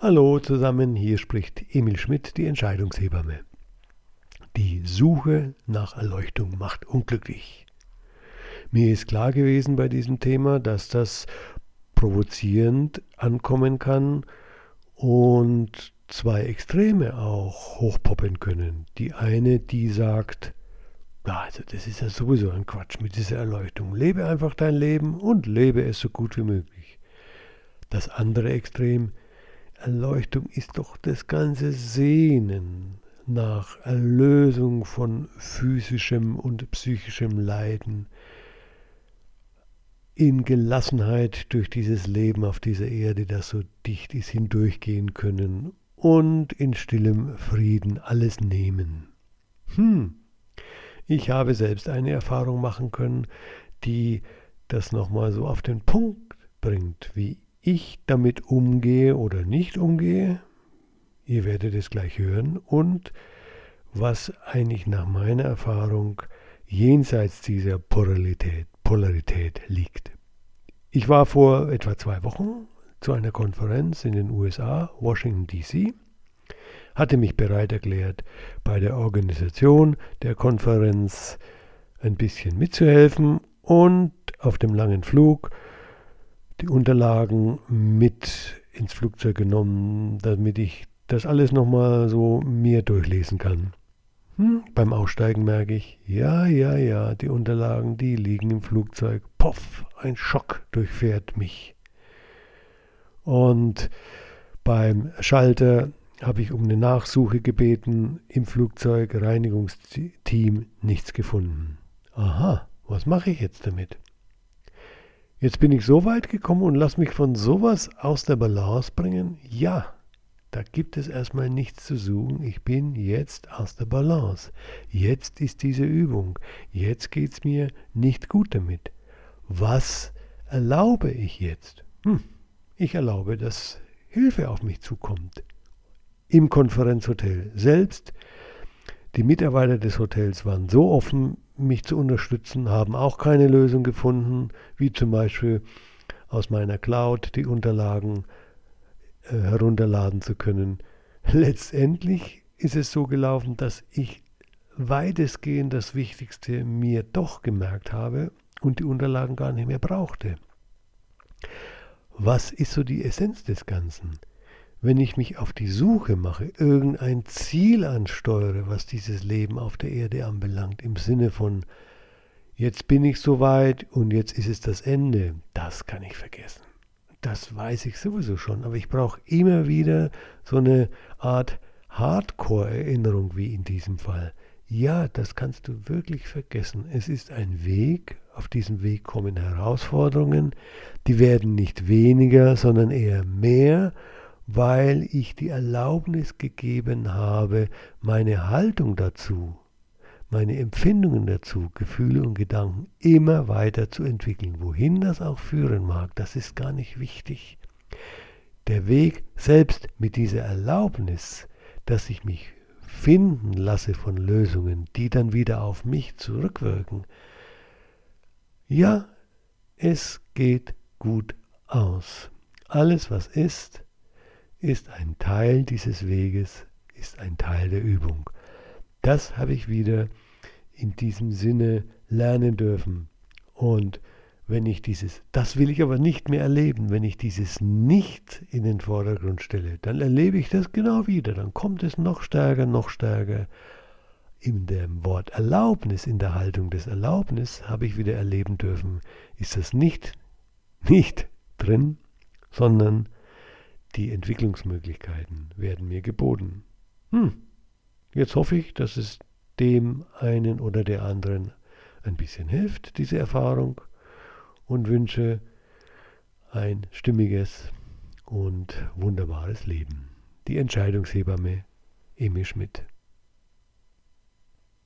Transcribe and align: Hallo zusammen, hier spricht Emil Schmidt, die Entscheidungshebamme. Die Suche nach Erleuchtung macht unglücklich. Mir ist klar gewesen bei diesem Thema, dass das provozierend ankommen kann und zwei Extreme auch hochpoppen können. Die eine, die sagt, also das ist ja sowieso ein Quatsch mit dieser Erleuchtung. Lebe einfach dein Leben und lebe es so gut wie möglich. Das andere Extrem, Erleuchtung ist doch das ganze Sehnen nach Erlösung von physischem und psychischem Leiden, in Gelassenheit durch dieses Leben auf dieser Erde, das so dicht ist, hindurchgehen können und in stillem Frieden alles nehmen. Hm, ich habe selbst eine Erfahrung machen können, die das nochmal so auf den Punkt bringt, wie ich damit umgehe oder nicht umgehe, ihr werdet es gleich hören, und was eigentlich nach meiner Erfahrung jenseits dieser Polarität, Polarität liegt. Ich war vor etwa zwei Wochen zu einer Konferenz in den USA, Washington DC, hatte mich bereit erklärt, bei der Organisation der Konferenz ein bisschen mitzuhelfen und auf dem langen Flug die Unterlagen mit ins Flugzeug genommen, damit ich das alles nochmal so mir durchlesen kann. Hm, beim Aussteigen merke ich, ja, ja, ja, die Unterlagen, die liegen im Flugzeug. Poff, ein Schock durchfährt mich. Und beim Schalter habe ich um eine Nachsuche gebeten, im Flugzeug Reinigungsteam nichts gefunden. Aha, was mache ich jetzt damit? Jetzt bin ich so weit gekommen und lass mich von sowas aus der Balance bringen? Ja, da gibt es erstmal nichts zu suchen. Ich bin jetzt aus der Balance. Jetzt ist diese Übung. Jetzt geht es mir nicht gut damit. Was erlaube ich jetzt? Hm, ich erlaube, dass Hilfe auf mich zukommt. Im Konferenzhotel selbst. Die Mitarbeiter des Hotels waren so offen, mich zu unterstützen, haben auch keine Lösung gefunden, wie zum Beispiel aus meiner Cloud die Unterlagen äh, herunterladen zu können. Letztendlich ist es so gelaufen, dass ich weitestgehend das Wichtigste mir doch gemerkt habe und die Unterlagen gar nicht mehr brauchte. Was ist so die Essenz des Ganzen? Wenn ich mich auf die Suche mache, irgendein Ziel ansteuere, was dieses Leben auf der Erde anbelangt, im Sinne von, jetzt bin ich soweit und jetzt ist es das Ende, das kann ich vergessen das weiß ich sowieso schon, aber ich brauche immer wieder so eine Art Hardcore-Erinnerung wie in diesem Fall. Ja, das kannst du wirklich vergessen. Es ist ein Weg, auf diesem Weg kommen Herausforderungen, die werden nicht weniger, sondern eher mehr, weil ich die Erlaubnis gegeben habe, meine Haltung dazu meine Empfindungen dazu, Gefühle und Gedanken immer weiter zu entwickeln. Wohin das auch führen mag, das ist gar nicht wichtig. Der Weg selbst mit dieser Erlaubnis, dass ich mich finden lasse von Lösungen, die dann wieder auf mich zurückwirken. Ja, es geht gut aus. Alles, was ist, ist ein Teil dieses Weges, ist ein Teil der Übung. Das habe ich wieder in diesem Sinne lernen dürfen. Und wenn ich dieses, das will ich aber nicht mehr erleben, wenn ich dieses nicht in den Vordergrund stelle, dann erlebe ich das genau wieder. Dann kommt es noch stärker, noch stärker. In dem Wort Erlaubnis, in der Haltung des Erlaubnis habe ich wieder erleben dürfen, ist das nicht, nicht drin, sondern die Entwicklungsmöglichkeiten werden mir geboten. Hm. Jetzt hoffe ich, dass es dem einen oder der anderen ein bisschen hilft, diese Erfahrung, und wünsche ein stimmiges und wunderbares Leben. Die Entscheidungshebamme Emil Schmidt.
Hallo 0.00 0.38
zusammen, 0.38 0.94
hier 0.94 1.18
spricht 1.18 1.74
Emil 1.74 1.96
Schmidt, 1.96 2.36
die 2.36 2.46
Entscheidungshebamme. 2.46 3.40
Die 4.56 4.82
Suche 4.86 5.56
nach 5.66 5.96
Erleuchtung 5.96 6.56
macht 6.56 6.86
unglücklich. 6.86 7.66
Mir 8.70 8.92
ist 8.92 9.08
klar 9.08 9.32
gewesen 9.32 9.74
bei 9.74 9.88
diesem 9.88 10.20
Thema, 10.20 10.60
dass 10.60 10.88
das 10.88 11.26
provozierend 11.96 13.02
ankommen 13.16 13.80
kann 13.80 14.24
und 14.94 15.92
zwei 16.06 16.42
Extreme 16.42 17.18
auch 17.18 17.80
hochpoppen 17.80 18.38
können. 18.38 18.86
Die 18.98 19.14
eine, 19.14 19.58
die 19.58 19.88
sagt, 19.88 20.54
also 21.24 21.64
das 21.72 21.88
ist 21.88 22.02
ja 22.02 22.08
sowieso 22.08 22.52
ein 22.52 22.66
Quatsch 22.66 23.00
mit 23.00 23.16
dieser 23.16 23.38
Erleuchtung. 23.38 23.96
Lebe 23.96 24.26
einfach 24.26 24.54
dein 24.54 24.76
Leben 24.76 25.18
und 25.18 25.46
lebe 25.46 25.82
es 25.82 25.98
so 25.98 26.08
gut 26.08 26.36
wie 26.36 26.44
möglich. 26.44 27.00
Das 27.90 28.08
andere 28.08 28.52
Extrem, 28.52 29.10
Erleuchtung 29.80 30.46
ist 30.46 30.78
doch 30.78 30.96
das 30.96 31.26
ganze 31.26 31.72
Sehnen 31.72 32.98
nach 33.26 33.78
Erlösung 33.84 34.84
von 34.84 35.28
physischem 35.38 36.38
und 36.38 36.70
psychischem 36.70 37.38
Leiden, 37.38 38.06
in 40.14 40.44
Gelassenheit 40.44 41.52
durch 41.52 41.70
dieses 41.70 42.08
Leben 42.08 42.44
auf 42.44 42.58
dieser 42.58 42.88
Erde, 42.88 43.24
das 43.24 43.50
so 43.50 43.62
dicht 43.86 44.14
ist, 44.14 44.28
hindurchgehen 44.28 45.14
können 45.14 45.74
und 45.94 46.52
in 46.52 46.74
stillem 46.74 47.38
Frieden 47.38 47.98
alles 47.98 48.40
nehmen. 48.40 49.12
Hm, 49.76 50.16
ich 51.06 51.30
habe 51.30 51.54
selbst 51.54 51.88
eine 51.88 52.10
Erfahrung 52.10 52.60
machen 52.60 52.90
können, 52.90 53.28
die 53.84 54.22
das 54.66 54.90
nochmal 54.90 55.30
so 55.30 55.46
auf 55.46 55.62
den 55.62 55.82
Punkt 55.82 56.34
bringt, 56.60 57.12
wie 57.14 57.38
ich 57.60 57.98
damit 58.06 58.44
umgehe 58.46 59.16
oder 59.16 59.42
nicht 59.42 59.78
umgehe, 59.78 60.40
ihr 61.24 61.44
werdet 61.44 61.74
es 61.74 61.90
gleich 61.90 62.18
hören, 62.18 62.58
und 62.58 63.12
was 63.92 64.32
eigentlich 64.44 64.86
nach 64.86 65.06
meiner 65.06 65.44
Erfahrung 65.44 66.22
jenseits 66.66 67.40
dieser 67.40 67.78
Polarität, 67.78 68.66
Polarität 68.84 69.60
liegt. 69.68 70.12
Ich 70.90 71.08
war 71.08 71.26
vor 71.26 71.70
etwa 71.70 71.96
zwei 71.96 72.22
Wochen 72.22 72.66
zu 73.00 73.12
einer 73.12 73.30
Konferenz 73.30 74.04
in 74.04 74.12
den 74.12 74.30
USA, 74.30 74.90
Washington 75.00 75.46
DC, 75.46 75.94
hatte 76.94 77.16
mich 77.16 77.36
bereit 77.36 77.72
erklärt, 77.72 78.24
bei 78.64 78.80
der 78.80 78.96
Organisation 78.96 79.96
der 80.22 80.34
Konferenz 80.34 81.38
ein 82.00 82.16
bisschen 82.16 82.58
mitzuhelfen 82.58 83.40
und 83.62 84.12
auf 84.38 84.58
dem 84.58 84.74
langen 84.74 85.02
Flug 85.02 85.50
die 86.60 86.68
Unterlagen 86.68 87.58
mit 87.68 88.62
ins 88.72 88.92
Flugzeug 88.92 89.36
genommen, 89.36 90.18
damit 90.18 90.58
ich 90.58 90.84
das 91.06 91.26
alles 91.26 91.52
nochmal 91.52 92.08
so 92.08 92.40
mir 92.40 92.82
durchlesen 92.82 93.38
kann. 93.38 93.72
Hm, 94.36 94.62
beim 94.74 94.92
Aussteigen 94.92 95.44
merke 95.44 95.74
ich, 95.74 95.98
ja, 96.06 96.46
ja, 96.46 96.76
ja, 96.76 97.14
die 97.14 97.28
Unterlagen, 97.28 97.96
die 97.96 98.14
liegen 98.14 98.50
im 98.50 98.62
Flugzeug. 98.62 99.22
Poff, 99.36 99.84
ein 99.96 100.16
Schock 100.16 100.66
durchfährt 100.70 101.36
mich. 101.36 101.74
Und 103.24 103.90
beim 104.62 105.12
Schalter 105.20 105.90
habe 106.22 106.42
ich 106.42 106.52
um 106.52 106.64
eine 106.64 106.76
Nachsuche 106.76 107.40
gebeten, 107.40 108.20
im 108.28 108.44
Flugzeug 108.44 109.14
Reinigungsteam 109.14 110.66
nichts 110.82 111.12
gefunden. 111.12 111.78
Aha, 112.14 112.68
was 112.86 113.06
mache 113.06 113.30
ich 113.30 113.40
jetzt 113.40 113.66
damit? 113.66 113.98
Jetzt 115.40 115.60
bin 115.60 115.70
ich 115.70 115.86
so 115.86 116.04
weit 116.04 116.28
gekommen 116.28 116.62
und 116.62 116.74
lass 116.74 116.96
mich 116.96 117.10
von 117.10 117.36
sowas 117.36 117.90
aus 117.98 118.24
der 118.24 118.34
Balance 118.34 118.90
bringen? 118.90 119.38
Ja, 119.48 119.94
da 120.50 120.64
gibt 120.64 120.96
es 120.96 121.06
erstmal 121.06 121.48
nichts 121.48 121.86
zu 121.86 121.94
suchen. 121.94 122.42
Ich 122.42 122.62
bin 122.64 122.96
jetzt 122.96 123.48
aus 123.52 123.76
der 123.76 123.84
Balance. 123.84 124.50
Jetzt 124.90 125.40
ist 125.40 125.62
diese 125.62 125.84
Übung. 125.84 126.40
Jetzt 126.72 127.12
geht 127.12 127.34
es 127.34 127.44
mir 127.44 127.68
nicht 127.94 128.28
gut 128.28 128.52
damit. 128.52 128.90
Was 129.46 130.12
erlaube 130.48 131.12
ich 131.12 131.38
jetzt? 131.38 131.84
Hm, 132.02 132.18
ich 132.76 132.96
erlaube, 132.96 133.36
dass 133.36 133.78
Hilfe 134.08 134.48
auf 134.48 134.64
mich 134.64 134.80
zukommt. 134.80 135.44
Im 136.26 136.48
Konferenzhotel 136.48 137.52
selbst. 137.54 138.12
Die 139.16 139.22
Mitarbeiter 139.22 139.78
des 139.78 139.98
Hotels 139.98 140.44
waren 140.44 140.68
so 140.68 140.90
offen, 140.90 141.38
mich 141.56 141.84
zu 141.84 141.96
unterstützen, 141.96 142.68
haben 142.68 142.94
auch 142.94 143.18
keine 143.18 143.48
Lösung 143.48 143.82
gefunden, 143.82 144.50
wie 144.76 144.92
zum 144.92 145.10
Beispiel 145.10 145.62
aus 146.28 146.50
meiner 146.50 146.78
Cloud 146.78 147.34
die 147.34 147.46
Unterlagen 147.46 148.24
äh, 149.22 149.38
herunterladen 149.38 150.20
zu 150.20 150.34
können. 150.34 150.78
Letztendlich 151.32 152.42
ist 152.58 152.76
es 152.76 152.92
so 152.92 153.06
gelaufen, 153.06 153.56
dass 153.56 153.82
ich 153.90 154.22
weitestgehend 154.76 155.72
das 155.72 155.94
Wichtigste 155.94 156.64
mir 156.64 157.02
doch 157.02 157.42
gemerkt 157.42 157.92
habe 157.92 158.32
und 158.60 158.78
die 158.78 158.84
Unterlagen 158.84 159.36
gar 159.36 159.52
nicht 159.52 159.66
mehr 159.66 159.78
brauchte. 159.78 160.36
Was 162.16 162.50
ist 162.50 162.72
so 162.72 162.84
die 162.84 163.04
Essenz 163.04 163.44
des 163.44 163.66
Ganzen? 163.66 164.18
Wenn 164.80 164.98
ich 164.98 165.16
mich 165.16 165.38
auf 165.38 165.52
die 165.52 165.66
Suche 165.66 166.16
mache, 166.16 166.52
irgendein 166.56 167.24
Ziel 167.24 167.84
ansteuere, 167.84 168.68
was 168.68 168.86
dieses 168.86 169.24
Leben 169.24 169.58
auf 169.58 169.76
der 169.76 169.90
Erde 169.90 170.26
anbelangt, 170.26 170.82
im 170.82 170.96
Sinne 170.96 171.30
von, 171.30 171.64
jetzt 172.54 172.86
bin 172.86 173.04
ich 173.04 173.20
soweit 173.20 173.86
und 173.90 174.12
jetzt 174.12 174.38
ist 174.38 174.48
es 174.48 174.60
das 174.60 174.80
Ende, 174.80 175.34
das 175.54 175.86
kann 175.86 176.02
ich 176.02 176.16
vergessen 176.16 176.62
das 177.20 177.54
weiß 177.54 177.86
ich 177.86 177.98
sowieso 177.98 178.36
schon, 178.36 178.64
aber 178.64 178.76
ich 178.76 178.88
brauche 178.88 179.20
immer 179.26 179.66
wieder 179.66 180.10
so 180.44 180.58
eine 180.58 180.88
Art 181.18 181.58
Hardcore-Erinnerung 181.90 183.36
wie 183.36 183.54
in 183.54 183.64
diesem 183.64 183.98
Fall. 183.98 184.32
Ja, 184.68 185.08
das 185.08 185.34
kannst 185.34 185.66
du 185.66 185.80
wirklich 185.86 186.28
vergessen. 186.28 186.84
Es 186.92 187.08
ist 187.08 187.32
ein 187.32 187.64
Weg, 187.64 188.18
auf 188.34 188.48
diesem 188.48 188.82
Weg 188.82 189.04
kommen 189.04 189.36
Herausforderungen, 189.36 190.54
die 191.06 191.18
werden 191.18 191.54
nicht 191.54 191.88
weniger, 191.88 192.54
sondern 192.54 192.90
eher 192.90 193.24
mehr, 193.24 193.92
weil 194.48 195.06
ich 195.12 195.36
die 195.36 195.48
Erlaubnis 195.48 196.36
gegeben 196.38 197.14
habe, 197.14 197.68
meine 198.00 198.48
Haltung 198.48 198.96
dazu 198.96 199.56
meine 200.30 200.58
Empfindungen 200.58 201.26
dazu, 201.26 201.70
Gefühle 201.74 202.22
und 202.22 202.34
Gedanken 202.34 202.88
immer 202.98 203.48
weiter 203.48 203.90
zu 203.90 204.04
entwickeln. 204.04 204.56
Wohin 204.60 205.00
das 205.00 205.22
auch 205.22 205.38
führen 205.38 205.84
mag, 205.84 206.14
das 206.16 206.36
ist 206.36 206.54
gar 206.54 206.72
nicht 206.72 207.00
wichtig. 207.00 207.56
Der 208.66 208.86
Weg 208.86 209.24
selbst 209.36 209.88
mit 209.98 210.16
dieser 210.16 210.42
Erlaubnis, 210.42 211.48
dass 211.86 212.10
ich 212.10 212.24
mich 212.24 212.52
finden 212.86 213.54
lasse 213.54 213.94
von 213.94 214.16
Lösungen, 214.16 214.84
die 214.96 215.08
dann 215.08 215.32
wieder 215.32 215.62
auf 215.62 215.84
mich 215.84 216.18
zurückwirken. 216.18 217.06
Ja, 218.66 219.08
es 219.76 220.20
geht 220.34 220.74
gut 220.98 221.34
aus. 221.66 222.30
Alles, 222.68 223.10
was 223.10 223.28
ist, 223.28 223.82
ist 224.60 224.88
ein 224.88 225.16
Teil 225.18 225.62
dieses 225.62 226.06
Weges, 226.06 226.66
ist 226.94 227.18
ein 227.18 227.36
Teil 227.36 227.70
der 227.70 227.82
Übung. 227.82 228.28
Das 229.02 229.36
habe 229.36 229.52
ich 229.52 229.68
wieder 229.68 230.08
in 230.74 230.96
diesem 230.96 231.32
Sinne 231.32 231.84
lernen 232.08 232.56
dürfen. 232.56 233.08
Und 233.54 234.00
wenn 234.46 234.66
ich 234.66 234.82
dieses, 234.82 235.22
das 235.30 235.56
will 235.56 235.70
ich 235.70 235.82
aber 235.82 235.98
nicht 235.98 236.28
mehr 236.28 236.40
erleben, 236.40 236.90
wenn 236.90 237.04
ich 237.04 237.16
dieses 237.16 237.60
nicht 237.60 238.42
in 238.50 238.64
den 238.64 238.80
Vordergrund 238.80 239.42
stelle, 239.42 239.78
dann 239.82 240.00
erlebe 240.00 240.38
ich 240.38 240.48
das 240.48 240.72
genau 240.72 241.06
wieder. 241.06 241.34
Dann 241.34 241.54
kommt 241.54 241.82
es 241.82 241.98
noch 241.98 242.22
stärker, 242.22 242.66
noch 242.66 242.88
stärker. 242.88 243.46
In 244.40 244.66
dem 244.66 245.04
Wort 245.04 245.30
Erlaubnis, 245.30 246.06
in 246.06 246.18
der 246.18 246.34
Haltung 246.34 246.70
des 246.70 246.86
Erlaubnis 246.86 247.68
habe 247.68 247.86
ich 247.86 247.96
wieder 247.96 248.14
erleben 248.14 248.56
dürfen, 248.56 249.00
ist 249.36 249.56
das 249.56 249.72
nicht, 249.72 250.12
nicht 250.88 251.28
drin, 251.58 251.98
sondern 252.50 253.08
die 253.94 254.12
Entwicklungsmöglichkeiten 254.12 255.50
werden 255.56 255.88
mir 255.88 256.02
geboten. 256.02 256.64
Hm. 257.10 257.42
Jetzt 258.14 258.36
hoffe 258.36 258.56
ich, 258.56 258.74
dass 258.74 258.96
es 258.96 259.18
dem 259.58 260.04
einen 260.18 260.60
oder 260.60 260.84
der 260.84 261.02
anderen 261.02 261.52
ein 262.02 262.16
bisschen 262.16 262.48
hilft, 262.48 262.98
diese 262.98 263.18
Erfahrung, 263.18 263.80
und 264.66 264.88
wünsche 264.88 265.40
ein 266.50 266.86
stimmiges 266.90 267.72
und 268.24 268.86
wunderbares 268.94 269.66
Leben. 269.66 270.10
Die 270.46 270.58
Entscheidungshebamme 270.58 271.64
Emil 272.16 272.44
Schmidt. 272.44 272.84